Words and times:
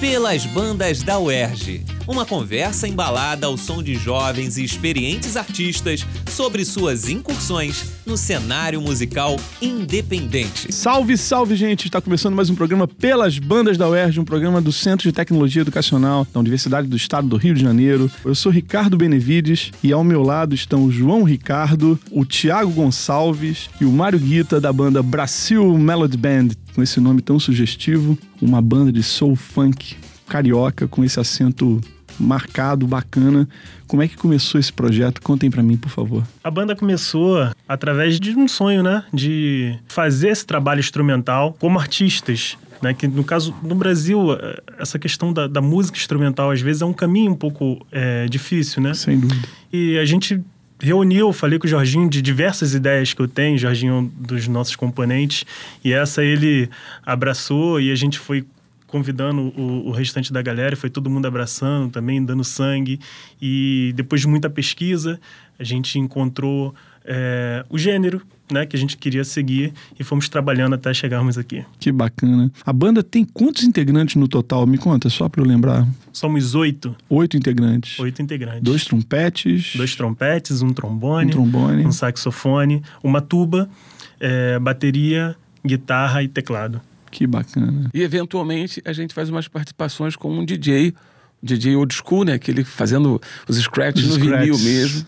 pelas 0.00 0.46
bandas 0.46 1.02
da 1.04 1.18
UERJ. 1.18 1.99
Uma 2.10 2.26
conversa 2.26 2.88
embalada 2.88 3.46
ao 3.46 3.56
som 3.56 3.80
de 3.80 3.94
jovens 3.94 4.58
e 4.58 4.64
experientes 4.64 5.36
artistas 5.36 6.04
sobre 6.28 6.64
suas 6.64 7.08
incursões 7.08 7.84
no 8.04 8.16
cenário 8.16 8.80
musical 8.80 9.36
independente. 9.62 10.74
Salve, 10.74 11.16
salve, 11.16 11.54
gente! 11.54 11.86
Está 11.86 12.00
começando 12.00 12.34
mais 12.34 12.50
um 12.50 12.56
programa 12.56 12.88
pelas 12.88 13.38
bandas 13.38 13.78
da 13.78 13.88
UERJ, 13.88 14.18
um 14.18 14.24
programa 14.24 14.60
do 14.60 14.72
Centro 14.72 15.08
de 15.08 15.14
Tecnologia 15.14 15.62
Educacional 15.62 16.26
da 16.34 16.40
Universidade 16.40 16.88
do 16.88 16.96
Estado 16.96 17.28
do 17.28 17.36
Rio 17.36 17.54
de 17.54 17.62
Janeiro. 17.62 18.10
Eu 18.24 18.34
sou 18.34 18.50
Ricardo 18.50 18.96
Benevides 18.96 19.70
e 19.80 19.92
ao 19.92 20.02
meu 20.02 20.24
lado 20.24 20.52
estão 20.52 20.82
o 20.82 20.90
João 20.90 21.22
Ricardo, 21.22 21.96
o 22.10 22.24
Tiago 22.24 22.72
Gonçalves 22.72 23.70
e 23.80 23.84
o 23.84 23.92
Mário 23.92 24.18
Guita 24.18 24.60
da 24.60 24.72
banda 24.72 25.00
Brasil 25.00 25.78
Melody 25.78 26.16
Band, 26.16 26.48
com 26.74 26.82
esse 26.82 26.98
nome 26.98 27.22
tão 27.22 27.38
sugestivo, 27.38 28.18
uma 28.42 28.60
banda 28.60 28.90
de 28.90 29.00
soul 29.00 29.36
funk 29.36 29.94
carioca 30.30 30.86
com 30.86 31.04
esse 31.04 31.18
acento 31.18 31.80
marcado, 32.20 32.86
bacana. 32.86 33.48
Como 33.86 34.02
é 34.02 34.08
que 34.08 34.16
começou 34.16 34.60
esse 34.60 34.72
projeto? 34.72 35.20
Contem 35.22 35.50
para 35.50 35.62
mim, 35.62 35.76
por 35.76 35.90
favor. 35.90 36.24
A 36.44 36.50
banda 36.50 36.76
começou 36.76 37.50
através 37.68 38.20
de 38.20 38.36
um 38.36 38.46
sonho, 38.46 38.82
né? 38.82 39.04
De 39.12 39.78
fazer 39.88 40.28
esse 40.28 40.46
trabalho 40.46 40.80
instrumental 40.80 41.56
como 41.58 41.78
artistas. 41.78 42.56
Né, 42.82 42.94
que 42.94 43.06
no 43.06 43.22
caso 43.22 43.54
no 43.62 43.74
Brasil 43.74 44.32
eh, 44.32 44.62
essa 44.78 44.98
questão 44.98 45.34
da, 45.34 45.46
da 45.46 45.60
música 45.60 45.98
instrumental 45.98 46.50
às 46.50 46.62
vezes 46.62 46.80
é 46.80 46.86
um 46.86 46.94
caminho 46.94 47.32
um 47.32 47.36
pouco 47.36 47.86
é, 47.92 48.24
difícil 48.24 48.82
né 48.82 48.94
sem 48.94 49.20
dúvida 49.20 49.46
e 49.70 49.98
a 49.98 50.04
gente 50.06 50.42
reuniu, 50.80 51.32
falei 51.32 51.58
com 51.58 51.66
o 51.66 51.70
Jorginho 51.70 52.08
de 52.08 52.22
diversas 52.22 52.74
ideias 52.74 53.12
que 53.12 53.20
eu 53.20 53.28
tenho, 53.28 53.58
Jorginho 53.58 53.92
é 53.92 53.96
um 53.98 54.06
dos 54.06 54.48
nossos 54.48 54.74
componentes, 54.74 55.44
e 55.84 55.92
essa 55.92 56.24
ele 56.24 56.68
abraçou 57.04 57.80
e 57.80 57.92
a 57.92 57.94
gente 57.94 58.18
foi 58.18 58.44
convidando 58.90 59.52
o, 59.56 59.88
o, 59.88 59.90
restante 59.92 60.32
da 60.32 60.42
galera, 60.42 60.76
foi 60.76 60.90
todo 60.90 61.08
mundo 61.08 61.26
abraçando 61.26 61.90
também, 61.90 62.22
dando 62.22 62.42
sangue. 62.42 62.98
E 63.40 63.92
depois 63.94 64.20
de 64.20 64.26
muita 64.26 64.50
pesquisa, 64.50 65.20
a 65.58 65.62
gente 65.62 65.96
encontrou 65.96 66.74
é, 67.04 67.64
o 67.70 67.78
gênero 67.78 68.20
né, 68.50 68.66
que 68.66 68.74
a 68.74 68.78
gente 68.78 68.96
queria 68.96 69.22
seguir 69.22 69.72
e 69.98 70.02
fomos 70.02 70.28
trabalhando 70.28 70.74
até 70.74 70.92
chegarmos 70.92 71.38
aqui. 71.38 71.64
Que 71.78 71.92
bacana. 71.92 72.50
A 72.66 72.72
banda 72.72 73.00
tem 73.00 73.24
quantos 73.24 73.62
integrantes 73.62 74.16
no 74.16 74.26
total? 74.26 74.66
Me 74.66 74.76
conta, 74.76 75.08
só 75.08 75.28
para 75.28 75.40
eu 75.40 75.46
lembrar. 75.46 75.86
Somos 76.12 76.56
oito. 76.56 76.96
Oito 77.08 77.36
integrantes. 77.36 77.96
Oito 78.00 78.20
integrantes. 78.20 78.62
Dois 78.62 78.84
trompetes. 78.84 79.72
Dois 79.76 79.94
trompetes, 79.94 80.62
um 80.62 80.70
trombone. 80.70 81.28
Um 81.28 81.30
trombone. 81.30 81.86
Um 81.86 81.92
saxofone, 81.92 82.82
uma 83.04 83.20
tuba, 83.20 83.70
é, 84.18 84.58
bateria, 84.58 85.36
guitarra 85.64 86.24
e 86.24 86.28
teclado. 86.28 86.80
Que 87.10 87.26
bacana. 87.26 87.90
E 87.92 88.02
eventualmente 88.02 88.82
a 88.84 88.92
gente 88.92 89.12
faz 89.12 89.28
umas 89.28 89.48
participações 89.48 90.16
com 90.16 90.38
um 90.38 90.44
DJ, 90.44 90.94
DJ 91.42 91.76
old 91.76 91.94
school, 91.94 92.24
né? 92.24 92.38
Que 92.38 92.50
ele 92.50 92.64
fazendo 92.64 93.20
os 93.48 93.56
scratches 93.56 94.06
os 94.06 94.16
no 94.16 94.24
vinil 94.24 94.58
mesmo, 94.58 95.06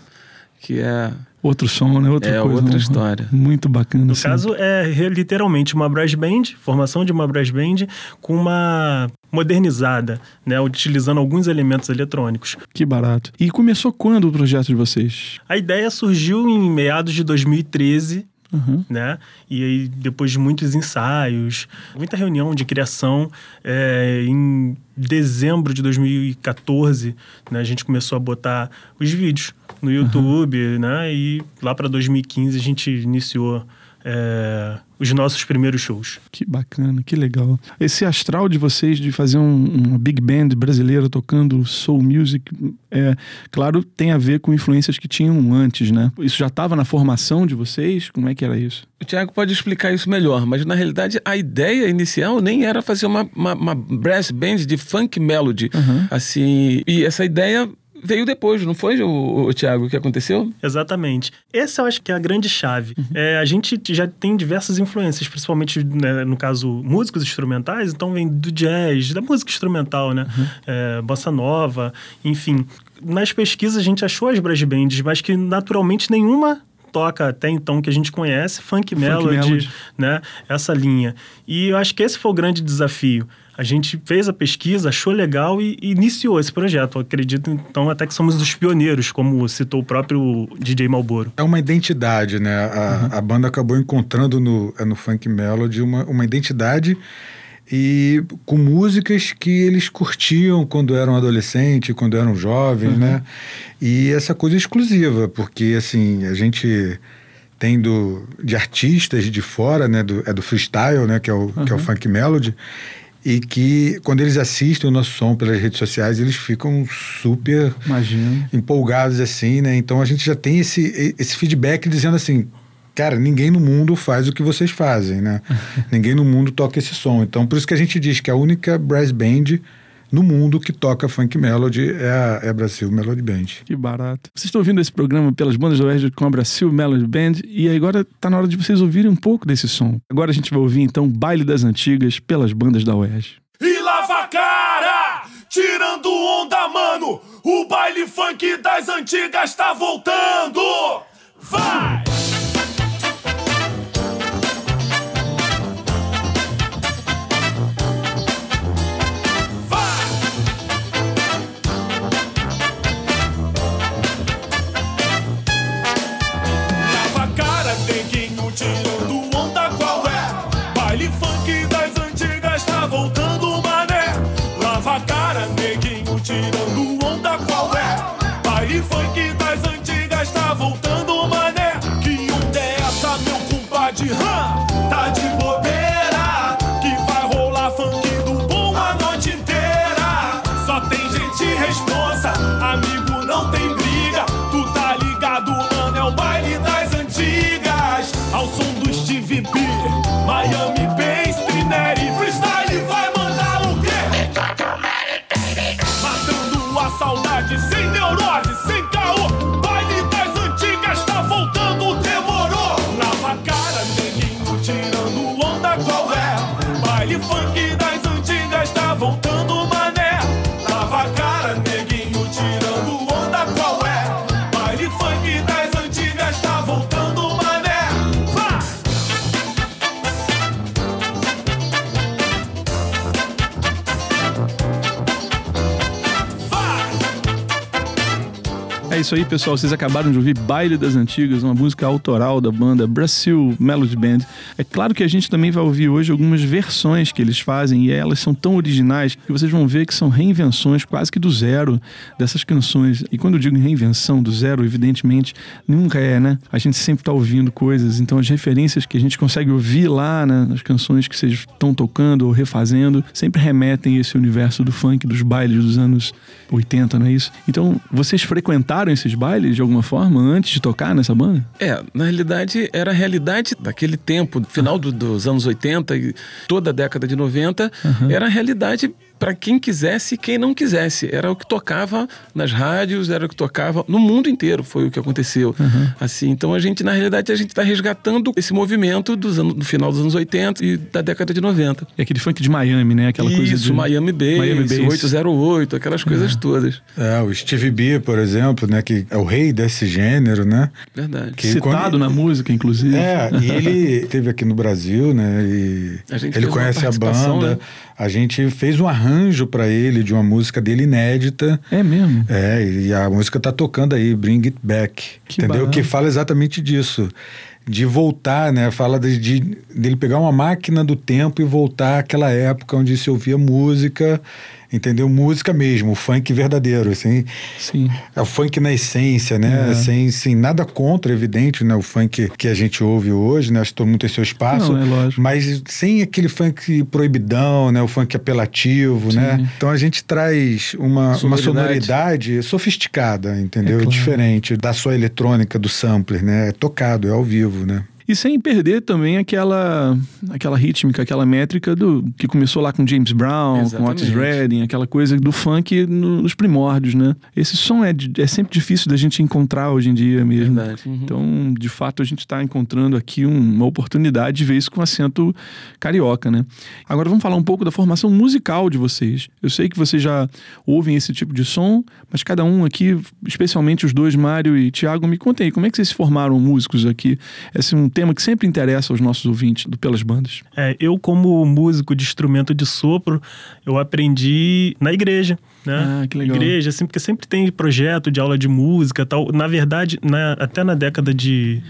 que 0.60 0.80
é 0.80 1.12
outro 1.42 1.68
som, 1.68 2.00
né? 2.00 2.08
Outra 2.08 2.30
é 2.30 2.40
coisa, 2.40 2.56
outra 2.56 2.72
né? 2.72 2.76
história. 2.76 3.28
Muito 3.32 3.68
bacana. 3.68 4.04
No 4.04 4.12
assim. 4.12 4.22
caso 4.22 4.54
é 4.54 4.86
literalmente 5.08 5.74
uma 5.74 5.88
brass 5.88 6.14
band, 6.14 6.42
formação 6.60 7.04
de 7.04 7.12
uma 7.12 7.26
brass 7.26 7.50
band 7.50 7.86
com 8.20 8.36
uma 8.36 9.08
modernizada, 9.30 10.20
né, 10.44 10.60
utilizando 10.60 11.18
alguns 11.18 11.46
elementos 11.46 11.88
eletrônicos. 11.88 12.56
Que 12.74 12.84
barato. 12.84 13.32
E 13.40 13.50
começou 13.50 13.90
quando 13.90 14.28
o 14.28 14.32
projeto 14.32 14.66
de 14.66 14.74
vocês? 14.74 15.40
A 15.48 15.56
ideia 15.56 15.90
surgiu 15.90 16.46
em 16.48 16.70
meados 16.70 17.14
de 17.14 17.24
2013 17.24 18.26
Uhum. 18.52 18.84
Né? 18.88 19.18
E 19.48 19.64
aí, 19.64 19.88
depois 19.88 20.30
de 20.30 20.38
muitos 20.38 20.74
ensaios, 20.74 21.66
muita 21.96 22.16
reunião 22.16 22.54
de 22.54 22.64
criação, 22.64 23.30
é, 23.64 24.24
em 24.26 24.76
dezembro 24.96 25.72
de 25.72 25.82
2014, 25.82 27.16
né, 27.50 27.60
a 27.60 27.64
gente 27.64 27.84
começou 27.84 28.16
a 28.16 28.18
botar 28.18 28.70
os 29.00 29.10
vídeos 29.10 29.54
no 29.80 29.90
YouTube, 29.90 30.56
uhum. 30.56 30.78
né? 30.78 31.12
E 31.12 31.42
lá 31.62 31.74
para 31.74 31.88
2015 31.88 32.56
a 32.56 32.60
gente 32.60 32.90
iniciou 32.90 33.66
é, 34.04 34.78
os 34.98 35.12
nossos 35.12 35.44
primeiros 35.44 35.80
shows. 35.80 36.20
Que 36.30 36.44
bacana, 36.44 37.02
que 37.02 37.16
legal. 37.16 37.58
Esse 37.80 38.04
astral 38.04 38.48
de 38.48 38.58
vocês 38.58 38.98
de 38.98 39.10
fazer 39.10 39.38
um, 39.38 39.64
uma 39.64 39.98
big 39.98 40.20
band 40.20 40.48
brasileira 40.56 41.08
tocando 41.08 41.64
soul 41.64 42.02
music, 42.02 42.52
é, 42.90 43.14
claro, 43.50 43.82
tem 43.82 44.12
a 44.12 44.18
ver 44.18 44.40
com 44.40 44.54
influências 44.54 44.98
que 44.98 45.08
tinham 45.08 45.52
antes, 45.52 45.90
né? 45.90 46.12
Isso 46.18 46.36
já 46.36 46.46
estava 46.46 46.76
na 46.76 46.84
formação 46.84 47.46
de 47.46 47.54
vocês? 47.54 48.10
Como 48.10 48.28
é 48.28 48.34
que 48.34 48.44
era 48.44 48.56
isso? 48.56 48.86
O 49.00 49.04
Tiago 49.04 49.32
pode 49.32 49.52
explicar 49.52 49.92
isso 49.92 50.08
melhor, 50.08 50.46
mas 50.46 50.64
na 50.64 50.74
realidade 50.74 51.20
a 51.24 51.36
ideia 51.36 51.88
inicial 51.88 52.40
nem 52.40 52.64
era 52.64 52.80
fazer 52.80 53.06
uma, 53.06 53.28
uma, 53.34 53.54
uma 53.54 53.74
brass 53.74 54.30
band 54.30 54.58
de 54.58 54.76
funk 54.76 55.18
melody, 55.18 55.68
uhum. 55.74 56.06
assim, 56.10 56.82
e 56.86 57.04
essa 57.04 57.24
ideia 57.24 57.68
veio 58.02 58.26
depois, 58.26 58.64
não 58.66 58.74
foi, 58.74 59.00
o, 59.00 59.46
o 59.46 59.52
Tiago, 59.52 59.88
que 59.88 59.96
aconteceu? 59.96 60.52
Exatamente. 60.62 61.30
Essa 61.52 61.82
eu 61.82 61.86
acho 61.86 62.02
que 62.02 62.10
é 62.10 62.14
a 62.14 62.18
grande 62.18 62.48
chave. 62.48 62.94
Uhum. 62.98 63.04
É, 63.14 63.38
a 63.38 63.44
gente 63.44 63.80
já 63.90 64.06
tem 64.06 64.36
diversas 64.36 64.78
influências, 64.78 65.28
principalmente, 65.28 65.84
né, 65.84 66.24
no 66.24 66.36
caso, 66.36 66.68
músicos 66.68 67.22
instrumentais, 67.22 67.92
então 67.92 68.12
vem 68.12 68.26
do 68.26 68.50
jazz, 68.50 69.12
da 69.12 69.20
música 69.20 69.50
instrumental, 69.50 70.12
né? 70.12 70.26
Uhum. 70.36 70.46
É, 70.66 71.02
bossa 71.02 71.30
nova, 71.30 71.92
enfim. 72.24 72.66
Nas 73.00 73.32
pesquisas 73.32 73.78
a 73.78 73.82
gente 73.82 74.04
achou 74.04 74.28
as 74.28 74.38
brass 74.38 74.62
bands, 74.64 75.00
mas 75.02 75.20
que 75.20 75.36
naturalmente 75.36 76.10
nenhuma 76.10 76.60
toca 76.92 77.28
até 77.28 77.48
então 77.48 77.80
que 77.80 77.88
a 77.88 77.92
gente 77.92 78.12
conhece, 78.12 78.60
funk, 78.60 78.94
funk 78.94 78.96
melody, 78.96 79.36
melody, 79.36 79.70
né? 79.96 80.20
Essa 80.48 80.74
linha. 80.74 81.14
E 81.48 81.68
eu 81.68 81.76
acho 81.76 81.94
que 81.94 82.02
esse 82.02 82.18
foi 82.18 82.30
o 82.30 82.34
grande 82.34 82.60
desafio. 82.60 83.26
A 83.56 83.62
gente 83.62 84.00
fez 84.04 84.28
a 84.28 84.32
pesquisa, 84.32 84.88
achou 84.88 85.12
legal 85.12 85.60
e, 85.60 85.76
e 85.82 85.90
iniciou 85.90 86.40
esse 86.40 86.50
projeto. 86.50 86.96
Eu 86.96 87.02
acredito, 87.02 87.50
então, 87.50 87.90
até 87.90 88.06
que 88.06 88.14
somos 88.14 88.40
os 88.40 88.54
pioneiros, 88.54 89.12
como 89.12 89.46
citou 89.48 89.80
o 89.80 89.84
próprio 89.84 90.48
DJ 90.58 90.88
Malboro. 90.88 91.32
É 91.36 91.42
uma 91.42 91.58
identidade, 91.58 92.40
né? 92.40 92.64
A, 92.64 93.08
uhum. 93.12 93.18
a 93.18 93.20
banda 93.20 93.48
acabou 93.48 93.76
encontrando 93.76 94.40
no, 94.40 94.74
é 94.78 94.84
no 94.84 94.94
Funk 94.94 95.28
Melody 95.28 95.82
uma, 95.82 96.04
uma 96.04 96.24
identidade 96.24 96.96
e 97.70 98.24
com 98.44 98.56
músicas 98.56 99.34
que 99.38 99.50
eles 99.50 99.88
curtiam 99.88 100.64
quando 100.64 100.96
eram 100.96 101.14
adolescentes, 101.14 101.94
quando 101.94 102.16
eram 102.16 102.34
jovens, 102.34 102.92
uhum. 102.92 102.98
né? 102.98 103.22
E 103.80 104.10
essa 104.12 104.34
coisa 104.34 104.56
exclusiva, 104.56 105.28
porque 105.28 105.74
assim, 105.76 106.26
a 106.26 106.34
gente 106.34 106.98
tem 107.58 107.78
do, 107.78 108.26
de 108.42 108.56
artistas 108.56 109.24
de 109.26 109.40
fora, 109.42 109.86
né? 109.88 110.02
Do, 110.02 110.22
é 110.26 110.32
do 110.32 110.42
freestyle, 110.42 111.06
né? 111.06 111.20
Que 111.20 111.30
é 111.30 111.34
o, 111.34 111.52
uhum. 111.54 111.64
que 111.64 111.72
é 111.72 111.76
o 111.76 111.78
funk 111.78 112.08
melody 112.08 112.56
e 113.24 113.38
que 113.38 114.00
quando 114.02 114.20
eles 114.20 114.36
assistem 114.36 114.88
o 114.88 114.92
nosso 114.92 115.12
som 115.12 115.36
pelas 115.36 115.60
redes 115.60 115.78
sociais, 115.78 116.18
eles 116.18 116.34
ficam 116.34 116.86
super 117.12 117.72
Imagina. 117.86 118.48
empolgados 118.52 119.20
assim, 119.20 119.60
né? 119.60 119.76
Então 119.76 120.00
a 120.00 120.04
gente 120.04 120.24
já 120.24 120.34
tem 120.34 120.58
esse, 120.58 121.14
esse 121.18 121.36
feedback 121.36 121.88
dizendo 121.88 122.16
assim, 122.16 122.48
cara, 122.94 123.18
ninguém 123.18 123.50
no 123.50 123.60
mundo 123.60 123.94
faz 123.94 124.28
o 124.28 124.32
que 124.32 124.42
vocês 124.42 124.70
fazem, 124.70 125.20
né? 125.20 125.40
ninguém 125.90 126.14
no 126.14 126.24
mundo 126.24 126.50
toca 126.50 126.78
esse 126.78 126.94
som. 126.94 127.22
Então 127.22 127.46
por 127.46 127.56
isso 127.56 127.66
que 127.66 127.74
a 127.74 127.76
gente 127.76 128.00
diz 128.00 128.20
que 128.20 128.30
a 128.30 128.34
única 128.34 128.76
brass 128.76 129.12
band 129.12 129.60
no 130.12 130.22
mundo 130.22 130.60
que 130.60 130.72
toca 130.72 131.08
funk 131.08 131.38
melody 131.38 131.90
é 131.90 132.10
a, 132.10 132.40
é 132.42 132.52
Brasil 132.52 132.92
Melody 132.92 133.22
Band. 133.22 133.46
Que 133.64 133.74
barato. 133.74 134.30
Vocês 134.34 134.44
estão 134.46 134.60
ouvindo 134.60 134.80
esse 134.80 134.92
programa 134.92 135.32
pelas 135.32 135.56
bandas 135.56 135.78
do 135.78 135.86
Oeste 135.86 136.10
com 136.10 136.26
a 136.26 136.30
Brasil 136.30 136.70
Melody 136.70 137.06
Band 137.06 137.40
e 137.46 137.68
agora 137.74 138.02
está 138.02 138.28
na 138.28 138.36
hora 138.36 138.46
de 138.46 138.56
vocês 138.56 138.80
ouvirem 138.82 139.10
um 139.10 139.16
pouco 139.16 139.46
desse 139.46 139.66
som. 139.66 139.98
Agora 140.10 140.30
a 140.30 140.34
gente 140.34 140.50
vai 140.50 140.60
ouvir 140.60 140.82
então 140.82 141.08
Baile 141.08 141.44
das 141.44 141.64
Antigas 141.64 142.18
pelas 142.20 142.52
bandas 142.52 142.84
da 142.84 142.94
Oeste. 142.94 143.40
E 143.60 143.80
lava 143.80 144.24
a 144.24 144.26
cara! 144.26 145.22
Tirando 145.48 146.08
onda, 146.10 146.68
mano! 146.68 147.20
O 147.44 147.66
baile 147.66 148.06
funk 148.06 148.56
das 148.58 148.88
antigas 148.88 149.50
está 149.50 149.74
voltando! 149.74 150.60
Vai! 151.40 152.11
Isso 239.02 239.16
aí, 239.16 239.24
pessoal. 239.24 239.58
Vocês 239.58 239.72
acabaram 239.72 240.12
de 240.12 240.16
ouvir 240.16 240.38
Baile 240.38 240.76
das 240.76 240.94
Antigas, 240.94 241.42
uma 241.42 241.52
música 241.52 241.84
autoral 241.84 242.40
da 242.40 242.52
banda 242.52 242.86
Brasil 242.86 243.52
Melody 243.58 243.96
Band. 243.96 244.18
É 244.56 244.62
claro 244.62 244.94
que 244.94 245.02
a 245.02 245.08
gente 245.08 245.28
também 245.28 245.50
vai 245.50 245.60
ouvir 245.60 245.88
hoje 245.88 246.12
algumas 246.12 246.40
versões 246.40 247.10
que 247.10 247.20
eles 247.20 247.40
fazem 247.40 247.86
e 247.86 247.90
elas 247.90 248.20
são 248.20 248.32
tão 248.32 248.54
originais 248.54 249.16
que 249.16 249.32
vocês 249.32 249.50
vão 249.50 249.66
ver 249.66 249.86
que 249.86 249.94
são 249.94 250.08
reinvenções 250.08 250.84
quase 250.84 251.10
que 251.10 251.18
do 251.18 251.28
zero 251.32 251.82
dessas 252.16 252.44
canções. 252.44 253.02
E 253.10 253.18
quando 253.18 253.34
eu 253.34 253.40
digo 253.40 253.58
reinvenção 253.58 254.22
do 254.22 254.30
zero, 254.30 254.64
evidentemente, 254.64 255.34
nunca 255.66 255.98
é, 255.98 256.20
né? 256.20 256.38
A 256.52 256.58
gente 256.58 256.76
sempre 256.76 257.02
está 257.02 257.10
ouvindo 257.10 257.50
coisas, 257.50 257.98
então 257.98 258.18
as 258.18 258.28
referências 258.28 258.86
que 258.86 258.96
a 258.96 259.00
gente 259.00 259.18
consegue 259.18 259.50
ouvir 259.50 259.88
lá 259.88 260.24
né, 260.24 260.46
nas 260.48 260.62
canções 260.62 261.08
que 261.08 261.18
vocês 261.18 261.32
estão 261.32 261.74
tocando 261.74 262.26
ou 262.26 262.30
refazendo 262.30 263.04
sempre 263.12 263.42
remetem 263.42 263.96
a 263.96 264.00
esse 264.00 264.16
universo 264.16 264.62
do 264.62 264.70
funk, 264.70 265.08
dos 265.08 265.22
bailes 265.22 265.64
dos 265.64 265.76
anos 265.76 266.14
80, 266.52 267.00
não 267.00 267.06
é 267.06 267.12
isso? 267.12 267.32
Então, 267.48 267.80
vocês 267.90 268.22
frequentaram 268.22 268.92
esses 269.02 269.14
bailes 269.14 269.56
de 269.56 269.60
alguma 269.62 269.82
forma 269.82 270.20
antes 270.20 270.50
de 270.52 270.60
tocar 270.60 270.94
nessa 270.94 271.14
banda? 271.14 271.44
É, 271.58 271.82
na 271.92 272.04
realidade 272.04 272.68
era 272.72 272.90
a 272.90 272.94
realidade 272.94 273.54
daquele 273.60 273.96
tempo, 273.96 274.42
final 274.48 274.78
do- 274.78 274.92
dos 274.92 275.26
anos 275.26 275.44
80 275.46 275.96
e 275.96 276.14
toda 276.48 276.70
a 276.70 276.72
década 276.72 277.06
de 277.06 277.16
90, 277.16 277.70
era 278.08 278.26
a 278.26 278.28
realidade 278.28 278.94
para 279.22 279.34
quem 279.34 279.56
quisesse 279.56 280.16
e 280.16 280.18
quem 280.18 280.36
não 280.36 280.52
quisesse. 280.52 281.08
Era 281.14 281.30
o 281.30 281.36
que 281.36 281.46
tocava 281.46 282.08
nas 282.34 282.50
rádios, 282.50 283.08
era 283.08 283.24
o 283.24 283.28
que 283.28 283.36
tocava 283.36 283.84
no 283.86 284.00
mundo 284.00 284.28
inteiro, 284.28 284.64
foi 284.64 284.88
o 284.88 284.90
que 284.90 284.98
aconteceu. 284.98 285.54
Assim, 286.00 286.28
então 286.30 286.52
a 286.52 286.58
gente, 286.58 286.82
na 286.82 286.90
realidade, 286.90 287.30
a 287.30 287.36
gente 287.36 287.50
está 287.50 287.62
resgatando 287.62 288.32
esse 288.36 288.52
movimento 288.52 289.14
dos 289.14 289.38
anos, 289.38 289.54
do 289.54 289.64
final 289.64 289.92
dos 289.92 290.00
anos 290.00 290.16
80 290.16 290.64
e 290.64 290.76
da 290.76 291.00
década 291.02 291.32
de 291.32 291.40
90. 291.40 291.86
É 291.96 292.02
aquele 292.02 292.18
funk 292.18 292.42
de 292.42 292.50
Miami, 292.50 292.96
né? 292.96 293.08
Aquela 293.08 293.30
coisa 293.30 293.54
Isso, 293.54 293.62
de... 293.66 293.72
Miami 293.72 294.10
Bass, 294.10 294.38
Miami 294.38 294.62
Bass. 294.64 294.78
808, 294.90 295.76
aquelas 295.76 296.02
coisas 296.02 296.34
todas. 296.34 296.82
É, 296.98 297.20
o 297.22 297.32
Stevie 297.32 297.70
B, 297.70 298.00
por 298.00 298.18
exemplo, 298.18 298.68
né, 298.68 298.82
que 298.82 299.06
é 299.08 299.16
o 299.16 299.22
rei 299.22 299.52
desse 299.52 299.86
gênero, 299.86 300.44
né? 300.44 300.68
Verdade. 300.92 301.30
Que 301.36 301.46
Citado 301.46 301.90
quando- 301.90 301.98
na 302.00 302.10
música, 302.10 302.52
inclusive. 302.52 302.96
É, 302.96 303.30
e 303.40 303.50
ele 303.52 303.70
esteve 304.02 304.30
aqui 304.30 304.44
no 304.44 304.54
Brasil, 304.56 305.14
né? 305.14 305.44
E 305.44 305.98
A 306.10 306.18
gente 306.18 306.36
ele 306.36 306.48
conhece 306.48 306.84
a 306.84 306.90
banda. 306.90 307.50
né? 307.50 307.58
A 307.98 308.08
gente 308.08 308.48
fez 308.50 308.80
um 308.80 308.88
arranjo 308.88 309.46
para 309.46 309.66
ele 309.68 310.02
de 310.02 310.12
uma 310.12 310.22
música 310.22 310.60
dele 310.60 310.84
inédita. 310.84 311.60
É 311.70 311.82
mesmo? 311.82 312.24
É, 312.28 312.64
e 312.64 312.92
a 312.92 313.08
música 313.08 313.38
tá 313.38 313.52
tocando 313.52 313.94
aí, 313.94 314.14
Bring 314.14 314.42
It 314.46 314.56
Back. 314.62 315.02
Que 315.26 315.40
entendeu? 315.40 315.60
barato. 315.60 315.70
Que 315.70 315.82
fala 315.82 316.06
exatamente 316.06 316.60
disso. 316.60 317.08
De 317.66 317.84
voltar, 317.84 318.52
né? 318.52 318.70
Fala 318.70 318.98
de, 318.98 319.18
de 319.18 319.40
dele 319.74 319.96
pegar 319.96 320.18
uma 320.18 320.32
máquina 320.32 320.84
do 320.84 320.96
tempo 320.96 321.40
e 321.40 321.44
voltar 321.44 322.00
àquela 322.00 322.30
época 322.30 322.76
onde 322.76 322.96
se 322.96 323.08
ouvia 323.08 323.38
música, 323.38 324.20
entendeu? 324.72 325.08
Música 325.08 325.52
mesmo, 325.52 325.92
o 325.92 325.94
funk 325.94 326.32
verdadeiro, 326.32 326.90
assim. 326.90 327.24
Sim. 327.58 327.90
É 328.16 328.20
o 328.20 328.24
funk 328.24 328.58
na 328.58 328.72
essência, 328.72 329.38
né? 329.38 329.70
É. 329.70 329.74
Sem, 329.74 330.10
sem 330.10 330.34
nada 330.34 330.64
contra, 330.64 331.12
evidente, 331.12 331.62
né? 331.62 331.74
O 331.74 331.82
funk 331.82 332.30
que 332.38 332.48
a 332.48 332.54
gente 332.54 332.82
ouve 332.82 333.12
hoje, 333.12 333.52
né? 333.52 333.60
Acho 333.60 333.70
que 333.70 333.76
todo 333.76 333.86
mundo 333.86 334.00
tem 334.00 334.08
seu 334.08 334.22
espaço. 334.22 334.72
Não, 334.72 334.82
é 334.82 334.84
lógico. 334.84 335.20
Mas 335.20 335.62
sem 335.66 336.02
aquele 336.02 336.28
funk 336.28 336.84
proibidão, 336.84 337.70
né? 337.70 337.82
O 337.82 337.88
funk 337.88 338.16
apelativo, 338.16 339.12
né? 339.12 339.46
Então 339.56 339.68
a 339.68 339.76
gente 339.76 340.02
traz 340.02 340.74
uma, 340.78 341.16
uma 341.18 341.36
Sonoridade. 341.36 341.42
sonoridade 341.44 342.42
sofisticada, 342.42 343.38
entendeu? 343.38 343.74
É 343.74 343.82
claro. 343.82 343.90
Diferente 343.90 344.56
da 344.56 344.72
sua 344.72 344.94
eletrônica, 344.94 345.58
do 345.58 345.68
sampler, 345.68 346.22
né? 346.24 346.48
É 346.48 346.52
tocado, 346.52 347.06
é 347.08 347.10
ao 347.10 347.22
vivo, 347.22 347.51
né? 347.58 347.86
E 348.08 348.16
sem 348.16 348.38
perder 348.40 348.82
também 348.82 349.16
aquela, 349.16 349.96
aquela 350.30 350.56
rítmica, 350.56 351.02
aquela 351.02 351.24
métrica 351.24 351.74
do 351.76 352.04
que 352.18 352.26
começou 352.26 352.62
lá 352.62 352.72
com 352.72 352.86
James 352.86 353.12
Brown, 353.12 353.68
com 353.70 353.84
Otis 353.84 354.02
Exatamente. 354.04 354.14
Redding, 354.14 354.62
aquela 354.62 354.86
coisa 354.86 355.16
do 355.16 355.30
funk 355.32 355.86
no- 355.86 356.22
nos 356.22 356.34
primórdios, 356.34 356.94
né? 356.94 357.14
Esse 357.36 357.56
som 357.56 357.84
é, 357.84 357.94
é 358.18 358.26
sempre 358.26 358.52
difícil 358.52 358.88
da 358.88 358.96
gente 358.96 359.22
encontrar 359.22 359.70
hoje 359.70 359.88
em 359.90 359.94
dia 359.94 360.24
mesmo. 360.24 360.60
Uhum. 360.60 361.00
Então, 361.02 361.54
de 361.58 361.68
fato, 361.68 362.02
a 362.02 362.04
gente 362.04 362.20
está 362.20 362.42
encontrando 362.42 362.96
aqui 362.96 363.24
um- 363.26 363.38
uma 363.54 363.66
oportunidade 363.66 364.36
de 364.38 364.44
ver 364.44 364.56
isso 364.56 364.70
com 364.70 364.82
acento 364.82 365.34
carioca, 365.78 366.30
né? 366.30 366.44
Agora 366.88 367.08
vamos 367.08 367.22
falar 367.22 367.36
um 367.36 367.42
pouco 367.42 367.64
da 367.64 367.70
formação 367.70 368.10
musical 368.10 368.68
de 368.68 368.78
vocês. 368.78 369.28
Eu 369.42 369.50
sei 369.50 369.68
que 369.68 369.76
vocês 369.78 370.02
já 370.02 370.28
ouvem 370.66 370.96
esse 370.96 371.12
tipo 371.12 371.32
de 371.32 371.44
som, 371.44 371.84
mas 372.10 372.22
cada 372.22 372.44
um 372.44 372.64
aqui, 372.64 372.98
especialmente 373.26 373.86
os 373.86 373.92
dois, 373.92 374.14
Mário 374.14 374.56
e 374.56 374.70
Tiago, 374.70 375.06
me 375.06 375.16
contem 375.16 375.46
aí, 375.46 375.50
como 375.52 375.66
é 375.66 375.70
que 375.70 375.76
vocês 375.76 375.88
se 375.88 375.94
formaram 375.94 376.38
músicos 376.40 376.84
aqui? 376.86 377.18
Esse 377.54 377.74
é 377.74 377.78
um 377.78 377.88
tema 377.92 378.14
que 378.14 378.22
sempre 378.22 378.46
interessa 378.46 378.92
aos 378.92 379.00
nossos 379.00 379.26
ouvintes 379.26 379.66
do 379.66 379.78
Pelas 379.78 380.02
Bandas. 380.02 380.42
É, 380.56 380.76
eu, 380.80 380.98
como 380.98 381.44
músico 381.46 381.94
de 381.94 382.02
instrumento 382.02 382.54
de 382.54 382.66
sopro, 382.66 383.20
eu 383.64 383.78
aprendi 383.78 384.76
na 384.80 384.92
igreja, 384.92 385.38
né? 385.64 386.02
Ah, 386.02 386.06
que 386.08 386.16
legal. 386.18 386.36
Igreja, 386.36 386.70
assim, 386.70 386.86
porque 386.86 386.98
sempre 386.98 387.26
tem 387.26 387.50
projeto 387.52 388.10
de 388.10 388.18
aula 388.20 388.36
de 388.36 388.48
música 388.48 389.06
tal. 389.06 389.30
Na 389.32 389.46
verdade, 389.46 389.98
na- 390.02 390.32
até 390.34 390.64
na 390.64 390.74
década 390.74 391.12
de, 391.14 391.62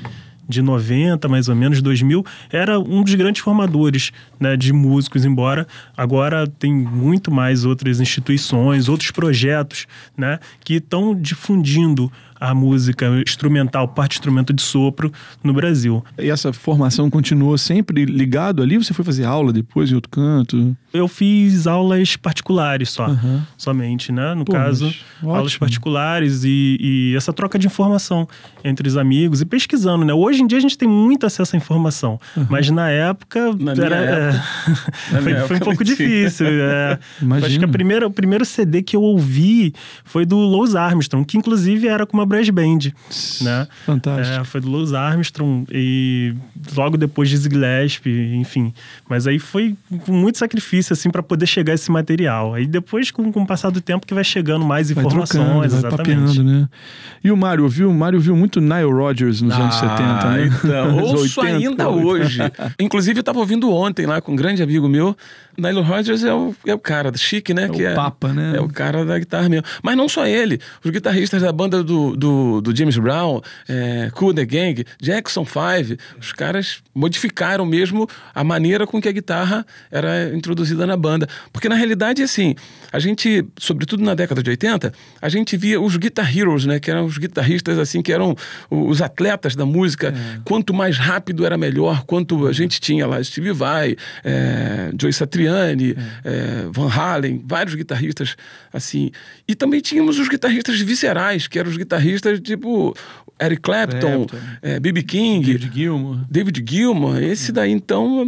de 0.49 0.63
90, 0.63 1.29
mais 1.29 1.49
ou 1.49 1.55
menos, 1.55 1.81
2000, 1.83 2.25
era 2.51 2.79
um 2.79 3.03
dos 3.03 3.15
grandes 3.15 3.43
formadores 3.43 4.11
né, 4.41 4.57
de 4.57 4.73
músicos, 4.73 5.25
embora 5.25 5.67
agora 5.97 6.47
tem 6.47 6.73
muito 6.73 7.31
mais 7.31 7.65
outras 7.65 8.01
instituições, 8.01 8.89
outros 8.89 9.11
projetos, 9.11 9.87
né? 10.17 10.39
Que 10.65 10.75
estão 10.75 11.15
difundindo 11.15 12.11
a 12.51 12.55
música 12.55 13.07
instrumental, 13.27 13.87
parte 13.89 14.15
instrumento 14.17 14.53
de 14.53 14.61
sopro 14.63 15.13
no 15.45 15.53
Brasil. 15.55 16.05
E 16.19 16.29
essa 16.29 16.53
formação 16.53 17.09
continuou 17.09 17.57
sempre 17.57 18.05
ligado 18.05 18.63
ali? 18.63 18.77
Você 18.77 18.93
foi 18.93 19.05
fazer 19.05 19.25
aula 19.25 19.53
depois 19.53 19.91
em 19.91 19.95
outro 19.95 20.11
canto? 20.11 20.77
Eu 20.93 21.07
fiz 21.09 21.67
aulas 21.67 22.17
particulares 22.17 22.91
só, 22.91 23.05
Aham. 23.07 23.47
somente, 23.57 24.11
né? 24.13 24.35
No 24.35 24.45
Pô, 24.45 24.53
caso, 24.53 24.93
mas 25.23 25.35
aulas 25.35 25.57
particulares 25.57 26.43
e, 26.45 26.77
e 26.81 27.15
essa 27.17 27.33
troca 27.33 27.59
de 27.59 27.67
informação 27.67 28.29
entre 28.65 28.87
os 28.89 28.97
amigos 28.97 29.41
e 29.41 29.45
pesquisando, 29.47 30.05
né? 30.05 30.13
Hoje 30.13 30.43
em 30.43 30.47
dia 30.47 30.59
a 30.59 30.61
gente 30.61 30.77
tem 30.77 30.89
muito 30.89 31.25
acesso 31.25 31.55
à 31.55 31.59
informação, 31.59 32.21
mas 32.51 32.69
na 32.71 32.91
época 32.91 33.53
Na 33.59 33.73
minha 33.75 33.87
era, 33.87 33.97
época. 33.97 34.45
é, 35.11 35.13
Na 35.15 35.23
foi, 35.23 35.33
minha 35.33 35.47
foi 35.47 35.57
um 35.57 35.61
pouco 35.61 35.85
difícil. 35.85 36.47
é. 36.49 36.99
Acho 37.43 37.59
que 37.59 37.65
a 37.65 37.69
primeira, 37.69 38.07
o 38.07 38.11
primeiro 38.11 38.45
CD 38.45 38.83
que 38.83 38.97
eu 38.97 39.03
ouvi 39.03 39.73
foi 40.05 40.27
do 40.27 40.37
Louis 40.37 40.75
Armstrong, 40.75 41.25
que 41.25 41.39
inclusive 41.39 41.87
era 41.89 42.05
com 42.05 42.17
uma 42.17 42.27
brass 42.33 42.49
band, 42.49 42.79
né? 43.43 43.69
Fantástico. 43.85 44.41
É, 44.41 44.45
foi 44.45 44.61
do 44.61 44.71
Louis 44.71 44.95
Armstrong 44.95 45.67
e 45.71 46.35
logo 46.75 46.97
depois 46.97 47.29
de 47.29 47.37
Gillespie, 47.37 48.35
enfim. 48.37 48.73
Mas 49.09 49.27
aí 49.27 49.39
foi 49.39 49.77
com 50.07 50.13
muito 50.13 50.39
sacrifício, 50.39 50.95
assim, 50.95 51.11
para 51.11 51.23
poder 51.23 51.47
chegar 51.47 51.75
esse 51.75 51.91
material. 51.91 52.55
Aí 52.55 52.67
depois, 52.67 53.11
com, 53.11 53.31
com 53.31 53.43
o 53.43 53.47
passar 53.47 53.71
do 53.71 53.81
tempo, 53.81 54.07
que 54.07 54.15
vai 54.15 54.25
chegando 54.25 54.65
mais 54.65 54.91
Vai 54.91 55.05
informações, 55.05 55.29
trocando, 55.29 55.59
vai 55.59 55.67
exatamente. 55.67 55.99
papeando, 55.99 56.45
né? 56.45 56.69
E 57.23 57.31
o 57.31 57.37
Mário 57.37 57.65
ouviu? 57.65 57.91
O 57.91 57.95
Mário 57.95 58.19
viu 58.19 58.35
muito 58.35 58.61
Nile 58.61 58.91
Rodgers 58.91 59.43
nos 59.43 59.55
anos 59.55 59.75
70, 59.75 60.31
né? 60.31 60.51
Então, 60.65 60.99
ouço 61.05 61.41
80, 61.41 61.57
ainda 61.57 61.89
hoje. 61.91 62.41
Inclusive, 62.81 63.21
eu 63.21 63.25
tava 63.25 63.39
ouvindo 63.39 63.71
ontem 63.71 64.07
lá 64.07 64.21
com 64.21 64.33
um 64.33 64.37
grande 64.37 64.63
amigo 64.63 64.89
meu. 64.89 65.15
Nile 65.57 65.83
Rodgers 65.83 66.25
é 66.25 66.33
o, 66.33 66.55
é 66.67 66.75
o 66.75 66.79
cara 66.79 67.13
chique, 67.17 67.53
né? 67.53 67.69
É 67.73 67.93
o 67.93 67.95
papa, 67.95 68.33
né? 68.33 68.55
É 68.57 68.61
o 68.61 68.69
cara 68.69 69.05
da 69.05 69.19
guitarra 69.19 69.49
mesmo. 69.49 69.67
Mas 69.83 69.97
não 69.97 70.09
só 70.09 70.27
ele. 70.27 70.59
Os 70.83 70.91
guitarristas 70.91 71.43
da 71.43 71.53
banda 71.53 71.83
do, 71.83 72.17
do, 72.23 72.61
do 72.61 72.75
James 72.75 72.97
Brown, 72.97 73.41
é, 73.69 74.09
Cool 74.15 74.33
the 74.33 74.45
Gang, 74.45 74.85
Jackson 75.01 75.45
5, 75.45 76.01
os 76.21 76.33
caras 76.33 76.81
modificaram 76.95 77.67
mesmo 77.67 78.09
a 78.33 78.45
maneira 78.45 78.87
com 78.87 79.03
que 79.03 79.09
a 79.09 79.13
guitarra 79.13 79.67
era 79.91 80.33
introduzida 80.33 80.87
na 80.87 80.97
banda. 80.97 81.29
Porque, 81.53 81.69
na 81.69 81.75
realidade, 81.75 82.23
assim, 82.23 82.55
a 82.93 83.01
gente, 83.01 83.45
sobretudo 83.59 84.05
na 84.05 84.15
década 84.15 84.41
de 84.41 84.51
80, 84.51 84.93
a 85.21 85.29
gente 85.29 85.57
via 85.57 85.81
os 85.81 85.97
guitar 85.97 86.37
heroes, 86.37 86.65
né? 86.65 86.79
Que 86.79 86.93
eram 86.93 87.07
os 87.07 87.19
guitarristas, 87.19 87.77
assim, 87.77 88.01
que 88.01 88.13
eram 88.13 88.37
os 88.71 89.03
atletas 89.03 89.57
da 89.57 89.67
música. 89.67 90.15
Quanto 90.45 90.73
mais 90.73 90.99
rápido 90.99 91.45
era 91.45 91.59
melhor. 91.59 92.05
Quanto 92.05 92.47
a 92.47 92.53
gente 92.53 92.81
tinha 92.81 93.05
lá 93.05 93.23
Steve 93.23 93.53
Vai, 93.53 93.97
é, 94.23 94.93
Joe 95.01 95.13
Satriani, 95.13 95.97
é, 96.25 96.69
Van 96.71 96.89
Halen, 96.89 97.43
vários 97.45 97.75
guitarristas, 97.75 98.37
assim. 98.73 99.11
E 99.49 99.57
também 99.57 99.81
tínhamos 99.81 100.21
os 100.21 100.29
guitarristas 100.29 100.81
viscerais, 100.81 101.49
que 101.49 101.59
eram 101.59 101.71
os 101.71 101.77
guitarristas 101.77 102.12
tipo 102.21 102.95
Eric 103.41 103.63
Clapton, 103.63 104.27
Clapton. 104.27 104.37
é, 104.61 104.79
B.B. 104.79 105.03
King, 105.03 105.47
David 105.47 105.71
Gilmour. 105.75 106.19
David 106.31 106.65
Gilmour, 106.69 107.19
esse 107.23 107.51
daí 107.53 107.71
então 107.73 108.25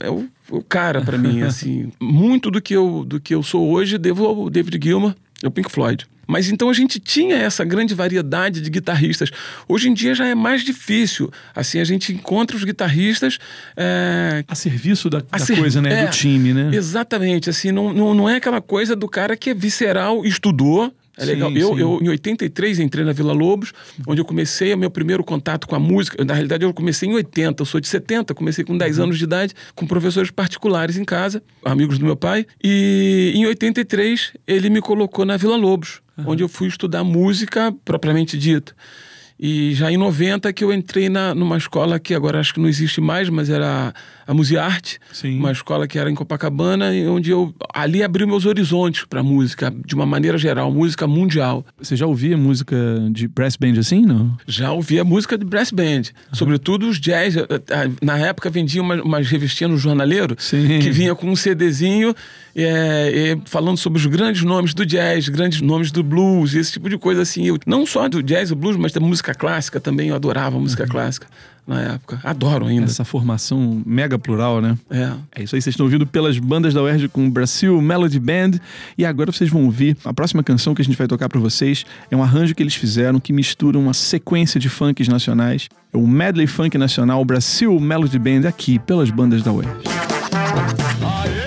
é 0.00 0.10
o, 0.10 0.28
o 0.50 0.62
cara 0.62 1.00
pra 1.00 1.16
mim, 1.18 1.42
assim. 1.42 1.90
Muito 2.00 2.50
do 2.50 2.60
que 2.60 2.74
eu 2.74 3.04
do 3.04 3.18
que 3.20 3.34
eu 3.34 3.42
sou 3.42 3.68
hoje 3.70 3.98
devo 3.98 4.26
ao 4.26 4.50
David 4.50 4.78
Gilmour 4.82 5.14
ao 5.42 5.50
Pink 5.50 5.70
Floyd. 5.70 6.06
Mas 6.24 6.48
então 6.48 6.70
a 6.70 6.72
gente 6.72 7.00
tinha 7.00 7.34
essa 7.36 7.64
grande 7.64 7.94
variedade 7.94 8.60
de 8.60 8.70
guitarristas. 8.70 9.30
Hoje 9.68 9.88
em 9.88 9.92
dia 9.92 10.14
já 10.14 10.24
é 10.26 10.34
mais 10.36 10.62
difícil. 10.62 11.30
Assim, 11.54 11.80
a 11.80 11.84
gente 11.84 12.12
encontra 12.12 12.56
os 12.56 12.62
guitarristas. 12.62 13.38
é, 13.76 14.44
A 14.46 14.54
serviço 14.54 15.10
da, 15.10 15.18
a 15.32 15.36
da 15.38 15.44
ser- 15.44 15.56
coisa, 15.58 15.82
né? 15.82 16.02
é, 16.02 16.06
do 16.06 16.12
time, 16.12 16.54
né? 16.54 16.70
Exatamente, 16.72 17.50
assim, 17.50 17.72
não, 17.72 17.92
não, 17.92 18.14
não 18.14 18.28
é 18.30 18.36
aquela 18.36 18.60
coisa 18.62 18.94
do 18.94 19.08
cara 19.08 19.36
que 19.36 19.50
é 19.50 19.54
visceral, 19.54 20.24
estudou. 20.24 20.94
É 21.16 21.24
Sim, 21.24 21.32
legal. 21.32 21.52
Eu, 21.52 21.74
sim. 21.74 21.80
eu, 21.80 21.98
em 22.02 22.08
83, 22.08 22.80
entrei 22.80 23.04
na 23.04 23.12
Vila 23.12 23.32
Lobos, 23.32 23.72
onde 24.06 24.20
eu 24.20 24.24
comecei 24.24 24.72
o 24.72 24.78
meu 24.78 24.90
primeiro 24.90 25.22
contato 25.22 25.66
com 25.66 25.74
a 25.74 25.78
música. 25.78 26.24
Na 26.24 26.32
realidade, 26.32 26.64
eu 26.64 26.72
comecei 26.72 27.08
em 27.08 27.14
80, 27.14 27.62
eu 27.62 27.66
sou 27.66 27.80
de 27.80 27.88
70, 27.88 28.34
comecei 28.34 28.64
com 28.64 28.76
10 28.76 28.98
anos 28.98 29.18
de 29.18 29.24
idade, 29.24 29.54
com 29.74 29.86
professores 29.86 30.30
particulares 30.30 30.96
em 30.96 31.04
casa, 31.04 31.42
amigos 31.64 31.98
do 31.98 32.04
meu 32.04 32.16
pai. 32.16 32.46
E 32.62 33.32
em 33.34 33.46
83, 33.46 34.32
ele 34.46 34.70
me 34.70 34.80
colocou 34.80 35.24
na 35.24 35.36
Vila 35.36 35.56
Lobos, 35.56 36.00
onde 36.26 36.42
eu 36.42 36.48
fui 36.48 36.68
estudar 36.68 37.04
música 37.04 37.74
propriamente 37.84 38.38
dita. 38.38 38.74
E 39.38 39.74
já 39.74 39.90
em 39.90 39.96
90 39.96 40.52
que 40.52 40.62
eu 40.62 40.72
entrei 40.72 41.08
na, 41.08 41.34
numa 41.34 41.56
escola 41.56 41.98
que 41.98 42.14
agora 42.14 42.38
acho 42.38 42.54
que 42.54 42.60
não 42.60 42.68
existe 42.68 43.00
mais, 43.00 43.28
mas 43.28 43.50
era 43.50 43.92
a 44.26 44.32
Musearte, 44.32 44.98
Sim. 45.12 45.38
uma 45.38 45.50
escola 45.50 45.86
que 45.88 45.98
era 45.98 46.10
em 46.10 46.14
Copacabana, 46.14 46.90
onde 47.10 47.30
eu 47.30 47.52
ali 47.74 48.02
abriu 48.02 48.26
meus 48.26 48.46
horizontes 48.46 49.04
para 49.04 49.22
música, 49.22 49.72
de 49.84 49.94
uma 49.94 50.06
maneira 50.06 50.38
geral, 50.38 50.70
música 50.70 51.06
mundial. 51.06 51.66
Você 51.80 51.96
já 51.96 52.06
ouvia 52.06 52.36
música 52.36 52.76
de 53.10 53.26
brass 53.26 53.56
band 53.56 53.78
assim, 53.78 54.02
não? 54.02 54.36
Já 54.46 54.70
ouvia 54.72 55.04
música 55.04 55.36
de 55.36 55.44
brass 55.44 55.70
band, 55.70 56.02
sobretudo 56.32 56.88
os 56.88 57.00
jazz. 57.00 57.36
Eh, 57.36 57.46
eh, 57.48 57.90
Na 58.00 58.16
época 58.18 58.48
vendia 58.48 58.80
uma, 58.80 59.02
umas 59.02 59.26
revistinhas 59.28 59.72
no 59.72 59.78
jornaleiro 59.78 60.36
Sim. 60.38 60.78
que 60.78 60.90
vinha 60.90 61.14
com 61.14 61.28
um 61.28 61.36
CDzinho 61.36 62.14
eh, 62.54 63.34
eh, 63.34 63.38
falando 63.46 63.78
sobre 63.78 63.98
os 63.98 64.06
grandes 64.06 64.42
nomes 64.42 64.72
do 64.74 64.86
jazz, 64.86 65.28
grandes 65.28 65.60
nomes 65.60 65.90
do 65.90 66.02
blues, 66.02 66.54
esse 66.54 66.72
tipo 66.72 66.88
de 66.88 66.96
coisa 66.96 67.22
assim. 67.22 67.44
Eu, 67.46 67.58
não 67.66 67.84
só 67.84 68.08
do 68.08 68.22
jazz 68.22 68.50
e 68.50 68.54
blues, 68.54 68.76
mas 68.76 68.92
da 68.92 69.00
música 69.00 69.31
clássica 69.34 69.80
também. 69.80 70.08
Eu 70.08 70.14
adorava 70.14 70.58
música 70.58 70.86
clássica 70.86 71.26
na 71.66 71.80
época. 71.80 72.20
Adoro 72.24 72.66
ainda. 72.66 72.86
Essa 72.86 73.04
formação 73.04 73.82
mega 73.86 74.18
plural, 74.18 74.60
né? 74.60 74.76
É. 74.90 75.12
É 75.34 75.42
isso 75.44 75.54
aí, 75.54 75.62
vocês 75.62 75.74
estão 75.74 75.86
ouvindo 75.86 76.06
pelas 76.06 76.38
bandas 76.38 76.74
da 76.74 76.82
UERJ 76.82 77.08
com 77.08 77.26
o 77.26 77.30
Brasil 77.30 77.80
Melody 77.80 78.18
Band. 78.18 78.52
E 78.96 79.04
agora 79.04 79.30
vocês 79.30 79.48
vão 79.48 79.64
ouvir 79.64 79.96
a 80.04 80.12
próxima 80.12 80.42
canção 80.42 80.74
que 80.74 80.82
a 80.82 80.84
gente 80.84 80.96
vai 80.96 81.06
tocar 81.06 81.28
pra 81.28 81.40
vocês. 81.40 81.84
É 82.10 82.16
um 82.16 82.22
arranjo 82.22 82.54
que 82.54 82.62
eles 82.62 82.74
fizeram 82.74 83.20
que 83.20 83.32
mistura 83.32 83.78
uma 83.78 83.94
sequência 83.94 84.58
de 84.58 84.68
funks 84.68 85.08
nacionais. 85.08 85.68
É 85.92 85.96
o 85.96 86.06
Medley 86.06 86.46
Funk 86.46 86.76
Nacional 86.76 87.24
Brasil 87.24 87.78
Melody 87.78 88.18
Band 88.18 88.48
aqui 88.48 88.78
pelas 88.78 89.10
bandas 89.10 89.42
da 89.42 89.52
UERJ. 89.52 89.82
Chora 91.02 91.41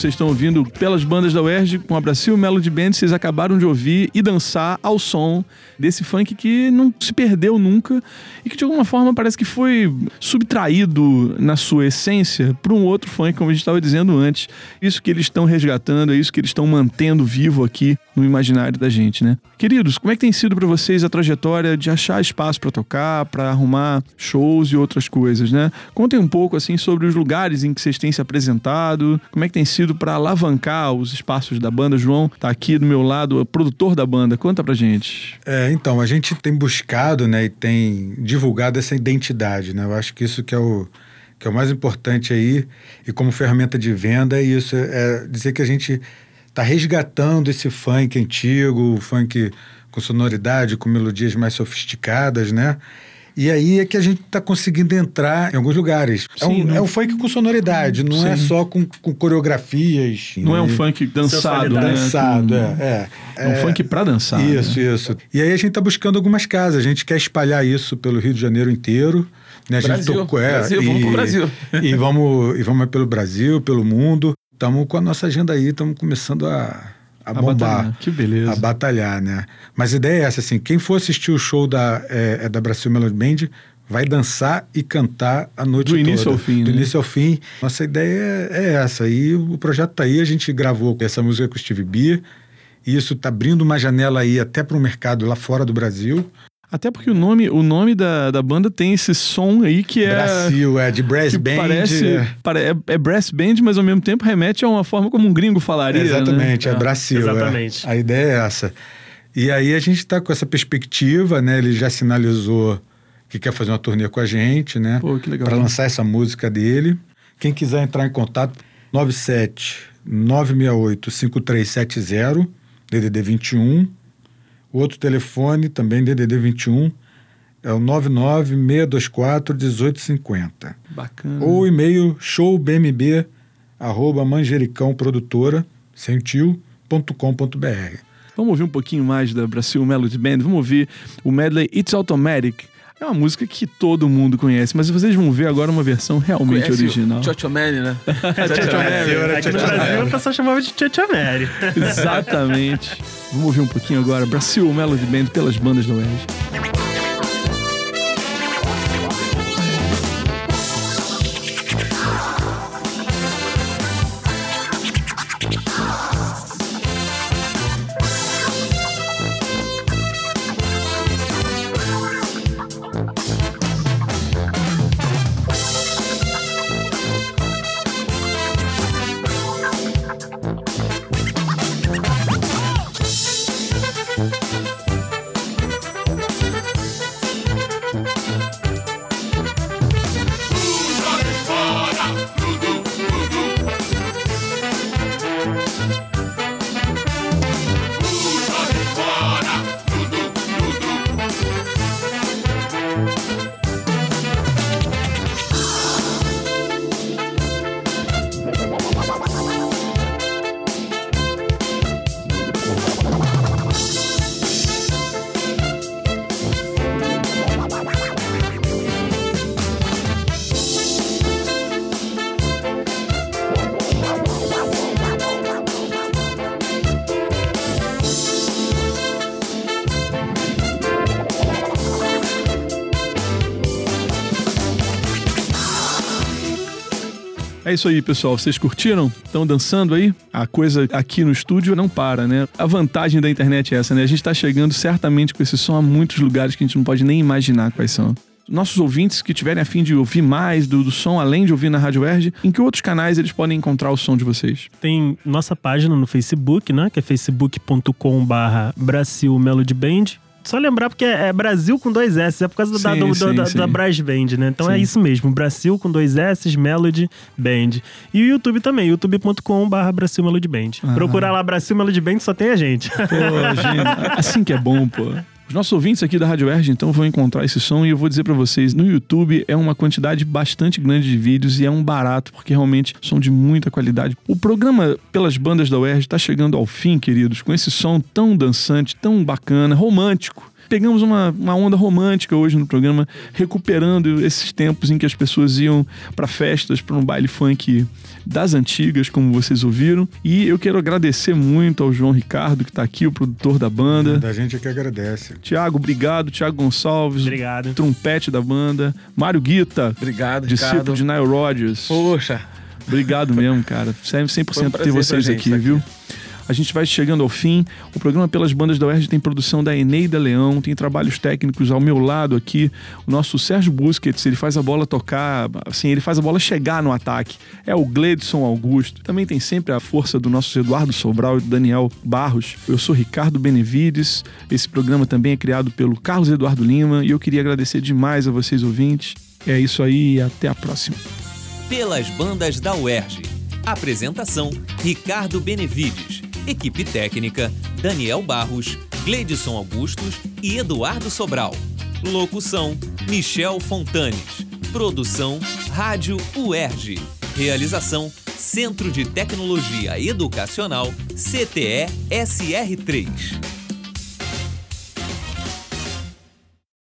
Vocês 0.00 0.14
estão 0.14 0.28
ouvindo 0.28 0.64
pelas 0.64 1.04
bandas 1.04 1.34
da 1.34 1.42
UERJ 1.42 1.80
com 1.80 1.94
a 1.94 2.00
Brasil 2.00 2.34
Melody 2.34 2.70
Band. 2.70 2.94
Vocês 2.94 3.12
acabaram 3.12 3.58
de 3.58 3.66
ouvir 3.66 4.08
e 4.14 4.22
dançar 4.22 4.80
ao 4.82 4.98
som 4.98 5.44
desse 5.78 6.04
funk 6.04 6.34
que 6.34 6.70
não 6.70 6.92
se 6.98 7.12
perdeu 7.12 7.58
nunca 7.58 8.02
e 8.42 8.48
que 8.48 8.56
de 8.56 8.64
alguma 8.64 8.82
forma 8.82 9.14
parece 9.14 9.36
que 9.36 9.44
foi 9.44 9.94
subtraído 10.18 11.36
na 11.38 11.54
sua 11.54 11.84
essência 11.84 12.56
para 12.62 12.72
um 12.72 12.82
outro 12.86 13.10
funk, 13.10 13.34
como 13.36 13.50
a 13.50 13.52
gente 13.52 13.60
estava 13.60 13.78
dizendo 13.78 14.16
antes. 14.16 14.48
Isso 14.80 15.02
que 15.02 15.10
eles 15.10 15.26
estão 15.26 15.44
resgatando, 15.44 16.14
é 16.14 16.16
isso 16.16 16.32
que 16.32 16.40
eles 16.40 16.48
estão 16.48 16.66
mantendo 16.66 17.22
vivo 17.22 17.62
aqui 17.62 17.98
no 18.16 18.24
imaginário 18.24 18.78
da 18.78 18.88
gente, 18.88 19.22
né? 19.22 19.36
Queridos, 19.58 19.98
como 19.98 20.10
é 20.10 20.16
que 20.16 20.20
tem 20.20 20.32
sido 20.32 20.56
para 20.56 20.66
vocês 20.66 21.04
a 21.04 21.08
trajetória 21.10 21.76
de 21.76 21.90
achar 21.90 22.18
espaço 22.20 22.58
para 22.58 22.70
tocar, 22.70 23.26
para 23.26 23.50
arrumar 23.50 24.02
shows 24.16 24.68
e 24.68 24.76
outras 24.76 25.08
coisas, 25.08 25.52
né? 25.52 25.70
Contem 25.92 26.18
um 26.18 26.26
pouco 26.26 26.56
assim 26.56 26.78
sobre 26.78 27.06
os 27.06 27.14
lugares 27.14 27.62
em 27.62 27.74
que 27.74 27.80
vocês 27.80 27.98
têm 27.98 28.10
se 28.10 28.22
apresentado, 28.22 29.20
como 29.30 29.44
é 29.44 29.48
que 29.48 29.52
tem 29.52 29.64
sido 29.66 29.89
para 29.94 30.14
alavancar 30.14 30.92
os 30.92 31.12
espaços 31.12 31.58
da 31.58 31.70
banda. 31.70 31.96
João 31.96 32.30
tá 32.38 32.48
aqui 32.48 32.78
do 32.78 32.86
meu 32.86 33.02
lado, 33.02 33.44
produtor 33.46 33.94
da 33.94 34.06
banda. 34.06 34.36
Conta 34.36 34.62
pra 34.62 34.74
gente. 34.74 35.38
É, 35.44 35.70
então, 35.72 36.00
a 36.00 36.06
gente 36.06 36.34
tem 36.36 36.54
buscado 36.54 37.26
né, 37.26 37.44
e 37.44 37.48
tem 37.48 38.14
divulgado 38.18 38.78
essa 38.78 38.94
identidade. 38.94 39.74
Né? 39.74 39.84
Eu 39.84 39.94
acho 39.94 40.14
que 40.14 40.24
isso 40.24 40.42
que 40.42 40.54
é 40.54 40.58
o, 40.58 40.86
que 41.38 41.46
é 41.46 41.50
o 41.50 41.54
mais 41.54 41.70
importante 41.70 42.32
aí, 42.32 42.66
e 43.06 43.12
como 43.12 43.32
ferramenta 43.32 43.78
de 43.78 43.92
venda, 43.92 44.38
é 44.38 44.42
isso 44.42 44.76
é 44.76 45.26
dizer 45.26 45.52
que 45.52 45.62
a 45.62 45.66
gente 45.66 46.00
está 46.46 46.62
resgatando 46.62 47.50
esse 47.50 47.70
funk 47.70 48.18
antigo, 48.18 48.94
o 48.94 49.00
funk 49.00 49.50
com 49.90 50.00
sonoridade, 50.00 50.76
com 50.76 50.88
melodias 50.88 51.34
mais 51.34 51.54
sofisticadas, 51.54 52.52
né? 52.52 52.76
E 53.40 53.50
aí 53.50 53.80
é 53.80 53.86
que 53.86 53.96
a 53.96 54.02
gente 54.02 54.20
está 54.20 54.38
conseguindo 54.38 54.94
entrar 54.94 55.50
em 55.54 55.56
alguns 55.56 55.74
lugares. 55.74 56.26
é, 56.38 56.44
Sim, 56.44 56.60
um, 56.60 56.64
não- 56.66 56.76
é 56.76 56.82
um 56.82 56.86
funk 56.86 57.16
com 57.16 57.26
sonoridade, 57.26 58.04
não 58.04 58.26
é 58.26 58.36
Sim. 58.36 58.46
só 58.46 58.66
com, 58.66 58.84
com 59.00 59.14
coreografias. 59.14 60.34
Não 60.36 60.54
é 60.54 60.60
um 60.60 60.66
né? 60.66 60.74
funk 60.74 61.06
dançado, 61.06 61.74
né? 61.74 61.80
dançado, 61.80 62.48
Com- 62.48 62.54
é, 62.54 63.08
é. 63.38 63.42
É 63.42 63.48
um 63.48 63.56
funk 63.62 63.82
pra 63.84 64.04
dançar. 64.04 64.44
Isso, 64.44 64.78
né? 64.78 64.94
isso. 64.94 65.16
E 65.32 65.40
aí 65.40 65.48
a 65.52 65.56
gente 65.56 65.68
está 65.68 65.80
buscando 65.80 66.16
algumas 66.16 66.44
casas. 66.44 66.80
A 66.80 66.86
gente 66.86 67.02
quer 67.06 67.16
espalhar 67.16 67.64
isso 67.64 67.96
pelo 67.96 68.20
Rio 68.20 68.34
de 68.34 68.40
Janeiro 68.42 68.70
inteiro. 68.70 69.26
Né? 69.70 69.78
A 69.78 69.80
gente 69.80 69.88
Brasil, 69.90 70.14
tocou, 70.14 70.38
é, 70.38 70.52
Brasil, 70.58 70.82
vamos 70.82 71.00
pro 71.00 71.12
Brasil. 71.12 71.50
E 71.82 71.94
vamos, 71.94 72.58
e 72.58 72.62
vamos 72.62 72.88
pelo 72.88 73.06
Brasil, 73.06 73.58
pelo 73.62 73.82
mundo. 73.82 74.34
Estamos 74.52 74.86
com 74.86 74.98
a 74.98 75.00
nossa 75.00 75.28
agenda 75.28 75.54
aí, 75.54 75.68
estamos 75.68 75.98
começando 75.98 76.46
a, 76.46 76.92
a, 77.30 77.38
A 77.38 77.42
bombar. 77.42 77.56
batalhar. 77.56 77.96
Que 77.98 78.10
beleza. 78.10 78.52
A 78.52 78.56
batalhar, 78.56 79.20
né? 79.22 79.44
Mas 79.74 79.92
a 79.94 79.96
ideia 79.96 80.22
é 80.22 80.26
essa, 80.26 80.40
assim, 80.40 80.58
quem 80.58 80.78
for 80.78 80.96
assistir 80.96 81.30
o 81.32 81.38
show 81.38 81.66
da, 81.66 82.02
é, 82.08 82.40
é 82.42 82.48
da 82.48 82.60
Brasil 82.60 82.90
Melody 82.90 83.14
Band 83.14 83.48
vai 83.88 84.04
dançar 84.04 84.68
e 84.72 84.82
cantar 84.84 85.50
a 85.56 85.64
noite 85.64 85.88
Do 85.88 85.96
toda. 85.98 86.08
início 86.08 86.30
ao 86.30 86.38
fim, 86.38 86.62
Do 86.62 86.70
né? 86.70 86.76
início 86.76 86.96
ao 86.96 87.02
fim. 87.02 87.40
Nossa 87.60 87.82
ideia 87.82 88.48
é, 88.52 88.64
é 88.66 88.72
essa. 88.74 89.08
E 89.08 89.34
o 89.34 89.58
projeto 89.58 89.90
tá 89.90 90.04
aí, 90.04 90.20
a 90.20 90.24
gente 90.24 90.52
gravou 90.52 90.96
essa 91.00 91.20
música 91.22 91.48
com 91.48 91.56
o 91.56 91.58
Steve 91.58 91.82
B. 91.82 92.22
E 92.86 92.96
isso 92.96 93.14
tá 93.16 93.28
abrindo 93.28 93.62
uma 93.62 93.78
janela 93.78 94.20
aí 94.20 94.38
até 94.38 94.62
para 94.62 94.76
o 94.76 94.80
mercado 94.80 95.26
lá 95.26 95.34
fora 95.36 95.64
do 95.64 95.72
Brasil. 95.72 96.30
Até 96.72 96.90
porque 96.90 97.10
o 97.10 97.14
nome, 97.14 97.50
o 97.50 97.62
nome 97.62 97.94
da, 97.96 98.30
da 98.30 98.40
banda 98.42 98.70
tem 98.70 98.92
esse 98.92 99.12
som 99.14 99.62
aí 99.64 99.82
que 99.82 100.04
é. 100.04 100.14
Brasil, 100.14 100.78
é 100.78 100.90
de 100.92 101.02
brass 101.02 101.34
band. 101.34 101.56
parece. 101.56 102.06
é. 102.06 102.28
pare- 102.42 102.60
É, 102.60 102.74
é 102.86 102.98
brass 102.98 103.30
band, 103.30 103.54
mas 103.62 103.76
ao 103.76 103.82
mesmo 103.82 104.00
tempo 104.00 104.24
remete 104.24 104.64
a 104.64 104.68
uma 104.68 104.84
forma 104.84 105.10
como 105.10 105.26
um 105.28 105.32
gringo 105.32 105.58
falaria. 105.58 106.00
Exatamente, 106.00 106.68
né? 106.68 106.74
é 106.74 106.76
Brasil. 106.76 107.18
é. 107.18 107.20
exatamente. 107.22 107.88
A 107.88 107.96
ideia 107.96 108.32
é 108.42 108.46
essa. 108.46 108.72
E 109.34 109.50
aí 109.50 109.74
a 109.74 109.78
gente 109.80 109.98
está 109.98 110.20
com 110.20 110.32
essa 110.32 110.46
perspectiva, 110.46 111.42
né? 111.42 111.58
Ele 111.58 111.72
já 111.72 111.90
sinalizou 111.90 112.80
que 113.28 113.38
quer 113.38 113.52
fazer 113.52 113.70
uma 113.70 113.78
turnê 113.78 114.08
com 114.08 114.20
a 114.20 114.26
gente, 114.26 114.78
né? 114.78 114.98
Pô, 115.00 115.18
que 115.18 115.28
legal. 115.30 115.46
Para 115.48 115.56
lançar 115.56 115.84
essa 115.84 116.02
música 116.04 116.48
dele. 116.50 116.96
Quem 117.38 117.52
quiser 117.52 117.82
entrar 117.82 118.06
em 118.06 118.10
contato, 118.10 118.58
97 118.92 119.78
968 120.04 121.10
5370, 121.10 122.48
DDD 122.90 123.22
21. 123.22 123.88
O 124.72 124.78
outro 124.78 124.98
telefone, 124.98 125.68
também 125.68 126.04
DDD 126.04 126.38
21, 126.38 126.90
é 127.62 127.72
o 127.72 127.78
99 127.78 128.54
624 128.56 129.54
1850. 129.54 130.76
Bacana. 130.90 131.44
Ou 131.44 131.60
o 131.60 131.66
e-mail 131.66 132.16
showbmb, 132.18 133.26
arroba 133.78 134.24
manjericão 134.24 134.94
produtora, 134.94 135.66
sem 135.94 136.18
tio, 136.18 136.60
ponto 136.88 137.12
com 137.14 137.34
ponto 137.34 137.58
br. 137.58 137.98
Vamos 138.36 138.52
ouvir 138.52 138.62
um 138.62 138.68
pouquinho 138.68 139.04
mais 139.04 139.34
da 139.34 139.46
Brasil 139.46 139.84
Melody 139.84 140.16
Band. 140.16 140.38
Vamos 140.38 140.56
ouvir 140.56 140.88
o 141.22 141.30
medley 141.30 141.68
It's 141.72 141.92
Automatic. 141.92 142.64
É 143.00 143.04
uma 143.06 143.14
música 143.14 143.46
que 143.46 143.66
todo 143.66 144.06
mundo 144.10 144.36
conhece, 144.36 144.76
mas 144.76 144.90
vocês 144.90 145.14
vão 145.14 145.32
ver 145.32 145.48
agora 145.48 145.70
uma 145.70 145.82
versão 145.82 146.18
realmente 146.18 146.64
Conhece 146.66 146.82
original. 146.84 147.20
o 147.20 147.24
Chochomani, 147.24 147.80
né? 147.80 147.96
Aqui 149.38 149.50
no 149.50 149.58
Brasil, 149.58 150.04
o 150.04 150.10
pessoal 150.10 150.32
chamava 150.34 150.60
de 150.60 150.70
Tchatcha 150.70 151.06
Mary. 151.08 151.48
Exatamente. 151.74 153.02
Vamos 153.32 153.46
ouvir 153.46 153.60
um 153.62 153.66
pouquinho 153.66 154.00
agora 154.00 154.26
Brasil 154.26 154.70
Melody 154.70 155.06
Band 155.06 155.26
pelas 155.32 155.56
bandas 155.56 155.86
da 155.86 155.94
UERJ. 155.94 156.79
É 237.70 237.74
isso 237.74 237.86
aí, 237.86 238.02
pessoal. 238.02 238.36
Vocês 238.36 238.58
curtiram? 238.58 239.12
Estão 239.24 239.46
dançando 239.46 239.94
aí? 239.94 240.12
A 240.32 240.44
coisa 240.44 240.88
aqui 240.92 241.22
no 241.22 241.30
estúdio 241.30 241.76
não 241.76 241.88
para, 241.88 242.26
né? 242.26 242.48
A 242.58 242.66
vantagem 242.66 243.20
da 243.20 243.30
internet 243.30 243.72
é 243.72 243.78
essa, 243.78 243.94
né? 243.94 244.02
A 244.02 244.06
gente 244.06 244.20
tá 244.20 244.34
chegando 244.34 244.74
certamente 244.74 245.32
com 245.32 245.40
esse 245.40 245.56
som 245.56 245.76
a 245.76 245.80
muitos 245.80 246.18
lugares 246.18 246.56
que 246.56 246.64
a 246.64 246.66
gente 246.66 246.76
não 246.76 246.82
pode 246.82 247.04
nem 247.04 247.20
imaginar 247.20 247.70
quais 247.70 247.92
são. 247.92 248.12
Nossos 248.48 248.78
ouvintes 248.78 249.22
que 249.22 249.32
tiverem 249.32 249.62
a 249.62 249.64
fim 249.64 249.84
de 249.84 249.94
ouvir 249.94 250.20
mais 250.20 250.66
do, 250.66 250.82
do 250.82 250.90
som, 250.90 251.20
além 251.20 251.44
de 251.44 251.52
ouvir 251.52 251.70
na 251.70 251.78
Rádio 251.78 252.04
Erge, 252.04 252.34
em 252.42 252.50
que 252.50 252.60
outros 252.60 252.80
canais 252.80 253.18
eles 253.18 253.30
podem 253.30 253.56
encontrar 253.56 253.92
o 253.92 253.96
som 253.96 254.16
de 254.16 254.24
vocês? 254.24 254.66
Tem 254.80 255.16
nossa 255.24 255.54
página 255.54 255.94
no 255.94 256.08
Facebook, 256.08 256.72
né? 256.72 256.90
Que 256.90 256.98
é 256.98 257.02
facebook.com 257.02 258.24
barra 258.24 258.74
Brasil 258.76 259.38
Melody 259.38 259.74
Band. 259.74 260.06
Só 260.42 260.58
lembrar 260.58 260.88
porque 260.88 261.04
é 261.04 261.28
é 261.28 261.32
Brasil 261.32 261.78
com 261.78 261.92
dois 261.92 262.16
S, 262.16 262.42
é 262.42 262.48
por 262.48 262.56
causa 262.56 262.72
da, 262.72 262.94
Sim, 262.94 262.98
do- 263.00 263.14
sim, 263.14 263.34
da, 263.34 263.46
sim. 263.46 263.58
da 263.58 263.66
Brass 263.66 264.00
Band, 264.00 264.36
né? 264.38 264.48
Então 264.48 264.70
é 264.70 264.78
isso 264.78 264.98
mesmo, 264.98 265.30
Brasil 265.30 265.78
com 265.78 265.90
dois 265.90 266.16
S, 266.16 266.56
Melody 266.58 267.08
Band. 267.36 267.80
E 268.12 268.22
o 268.22 268.26
YouTube 268.26 268.60
também, 268.60 268.88
youtube.com 268.88 269.68
barra 269.68 269.92
Brasil 269.92 270.24
Melody 270.24 270.48
Band. 270.48 270.70
Ah. 270.82 270.94
Procurar 270.94 271.30
lá 271.30 271.42
Brasil 271.42 271.76
Melody 271.76 272.00
Band, 272.00 272.18
só 272.20 272.32
tem 272.34 272.50
a 272.50 272.56
gente. 272.56 272.90
Pô, 272.90 272.96
gente, 273.62 274.18
assim 274.18 274.42
que 274.42 274.52
é 274.52 274.58
bom, 274.58 274.88
pô. 274.88 275.12
Os 275.50 275.54
nossos 275.54 275.72
ouvintes 275.72 276.00
aqui 276.00 276.16
da 276.16 276.28
Rádio 276.28 276.48
Erge, 276.48 276.70
então, 276.70 276.92
vão 276.92 277.04
encontrar 277.04 277.44
esse 277.44 277.58
som 277.58 277.84
e 277.84 277.88
eu 277.88 277.96
vou 277.96 278.08
dizer 278.08 278.22
pra 278.22 278.32
vocês, 278.32 278.72
no 278.72 278.88
YouTube 278.88 279.44
é 279.48 279.56
uma 279.56 279.74
quantidade 279.74 280.24
bastante 280.24 280.80
grande 280.80 281.10
de 281.10 281.18
vídeos 281.18 281.58
e 281.58 281.66
é 281.66 281.70
um 281.70 281.82
barato, 281.82 282.32
porque 282.32 282.52
realmente 282.52 282.94
são 283.02 283.18
de 283.18 283.32
muita 283.32 283.68
qualidade. 283.68 284.16
O 284.28 284.36
programa 284.36 284.96
pelas 285.10 285.36
bandas 285.36 285.68
da 285.68 285.76
UERJ 285.76 286.06
tá 286.06 286.16
chegando 286.18 286.56
ao 286.56 286.64
fim, 286.66 287.00
queridos, 287.00 287.42
com 287.42 287.52
esse 287.52 287.68
som 287.68 287.98
tão 287.98 288.36
dançante, 288.36 288.94
tão 288.94 289.24
bacana, 289.24 289.74
romântico. 289.74 290.49
Pegamos 290.70 291.02
uma, 291.02 291.34
uma 291.36 291.56
onda 291.56 291.76
romântica 291.76 292.36
hoje 292.36 292.56
no 292.56 292.64
programa, 292.64 293.06
recuperando 293.34 294.24
esses 294.24 294.52
tempos 294.52 294.88
em 294.88 294.98
que 294.98 295.04
as 295.04 295.16
pessoas 295.16 295.58
iam 295.58 295.84
pra 296.14 296.28
festas, 296.28 296.80
pra 296.80 296.96
um 296.96 297.04
baile 297.04 297.26
funk 297.26 297.84
das 298.24 298.54
antigas, 298.54 299.08
como 299.10 299.32
vocês 299.32 299.64
ouviram. 299.64 300.08
E 300.22 300.46
eu 300.46 300.60
quero 300.60 300.78
agradecer 300.78 301.34
muito 301.34 301.82
ao 301.82 301.92
João 301.92 302.12
Ricardo, 302.12 302.64
que 302.64 302.70
tá 302.70 302.84
aqui, 302.84 303.04
o 303.04 303.10
produtor 303.10 303.58
da 303.58 303.68
banda. 303.68 304.18
Da 304.20 304.32
gente 304.32 304.54
é 304.54 304.58
que 304.60 304.68
agradece. 304.68 305.34
Tiago, 305.42 305.76
obrigado. 305.76 306.30
Tiago 306.30 306.56
Gonçalves, 306.62 307.22
Obrigado. 307.22 307.74
trompete 307.74 308.30
da 308.30 308.40
banda. 308.40 308.94
Mário 309.16 309.40
Guita, 309.40 309.92
Obrigado, 310.00 310.46
discípulo 310.46 310.94
Ricardo. 310.94 310.96
de 310.96 311.04
Nile 311.04 311.26
Rodgers. 311.26 311.88
Poxa, 311.88 312.40
Obrigado 312.86 313.34
mesmo, 313.34 313.64
cara. 313.64 313.92
100% 314.04 314.54
Foi 314.54 314.66
um 314.66 314.70
ter 314.70 314.92
vocês 314.92 315.28
aqui, 315.28 315.50
viu? 315.58 315.82
A 316.50 316.52
gente 316.52 316.74
vai 316.74 316.84
chegando 316.84 317.22
ao 317.22 317.28
fim. 317.28 317.64
O 317.94 318.00
programa 318.00 318.26
Pelas 318.26 318.52
Bandas 318.52 318.76
da 318.76 318.84
UERJ 318.84 319.06
tem 319.06 319.20
produção 319.20 319.62
da 319.62 319.76
Eneida 319.76 320.18
Leão, 320.18 320.60
tem 320.60 320.74
trabalhos 320.74 321.16
técnicos 321.16 321.70
ao 321.70 321.78
meu 321.78 321.96
lado 321.96 322.34
aqui. 322.34 322.72
O 323.06 323.10
nosso 323.12 323.38
Sérgio 323.38 323.70
Busquets, 323.70 324.26
ele 324.26 324.34
faz 324.34 324.56
a 324.56 324.62
bola 324.62 324.84
tocar, 324.84 325.48
assim, 325.64 325.90
ele 325.90 326.00
faz 326.00 326.18
a 326.18 326.22
bola 326.22 326.40
chegar 326.40 326.82
no 326.82 326.90
ataque. 326.90 327.38
É 327.64 327.72
o 327.72 327.84
Gledson 327.84 328.44
Augusto. 328.44 329.00
Também 329.04 329.24
tem 329.24 329.38
sempre 329.38 329.72
a 329.72 329.78
força 329.78 330.18
do 330.18 330.28
nosso 330.28 330.58
Eduardo 330.58 330.92
Sobral 330.92 331.38
e 331.38 331.40
do 331.40 331.46
Daniel 331.46 331.88
Barros. 332.02 332.56
Eu 332.66 332.78
sou 332.78 332.96
Ricardo 332.96 333.38
Benevides. 333.38 334.24
Esse 334.50 334.68
programa 334.68 335.06
também 335.06 335.34
é 335.34 335.36
criado 335.36 335.70
pelo 335.70 336.00
Carlos 336.00 336.30
Eduardo 336.30 336.64
Lima 336.64 337.04
e 337.04 337.10
eu 337.10 337.20
queria 337.20 337.42
agradecer 337.42 337.80
demais 337.80 338.26
a 338.26 338.32
vocês 338.32 338.64
ouvintes. 338.64 339.14
É 339.46 339.56
isso 339.56 339.84
aí 339.84 340.20
até 340.20 340.48
a 340.48 340.54
próxima. 340.56 340.96
Pelas 341.68 342.10
bandas 342.10 342.58
da 342.58 342.74
UERJ. 342.74 343.22
Apresentação: 343.64 344.50
Ricardo 344.82 345.40
Benevides. 345.40 346.29
Equipe 346.46 346.84
técnica: 346.84 347.52
Daniel 347.80 348.22
Barros, 348.22 348.78
Gleidson 349.04 349.56
Augustos 349.56 350.14
e 350.42 350.58
Eduardo 350.58 351.10
Sobral. 351.10 351.54
Locução: 352.02 352.76
Michel 353.08 353.60
Fontanes. 353.60 354.46
Produção: 354.72 355.38
Rádio 355.72 356.16
UERJ. 356.34 356.98
Realização: 357.36 358.12
Centro 358.36 358.90
de 358.90 359.04
Tecnologia 359.04 360.00
Educacional 360.00 360.92
CTE 361.14 361.86
SR3. 362.10 363.59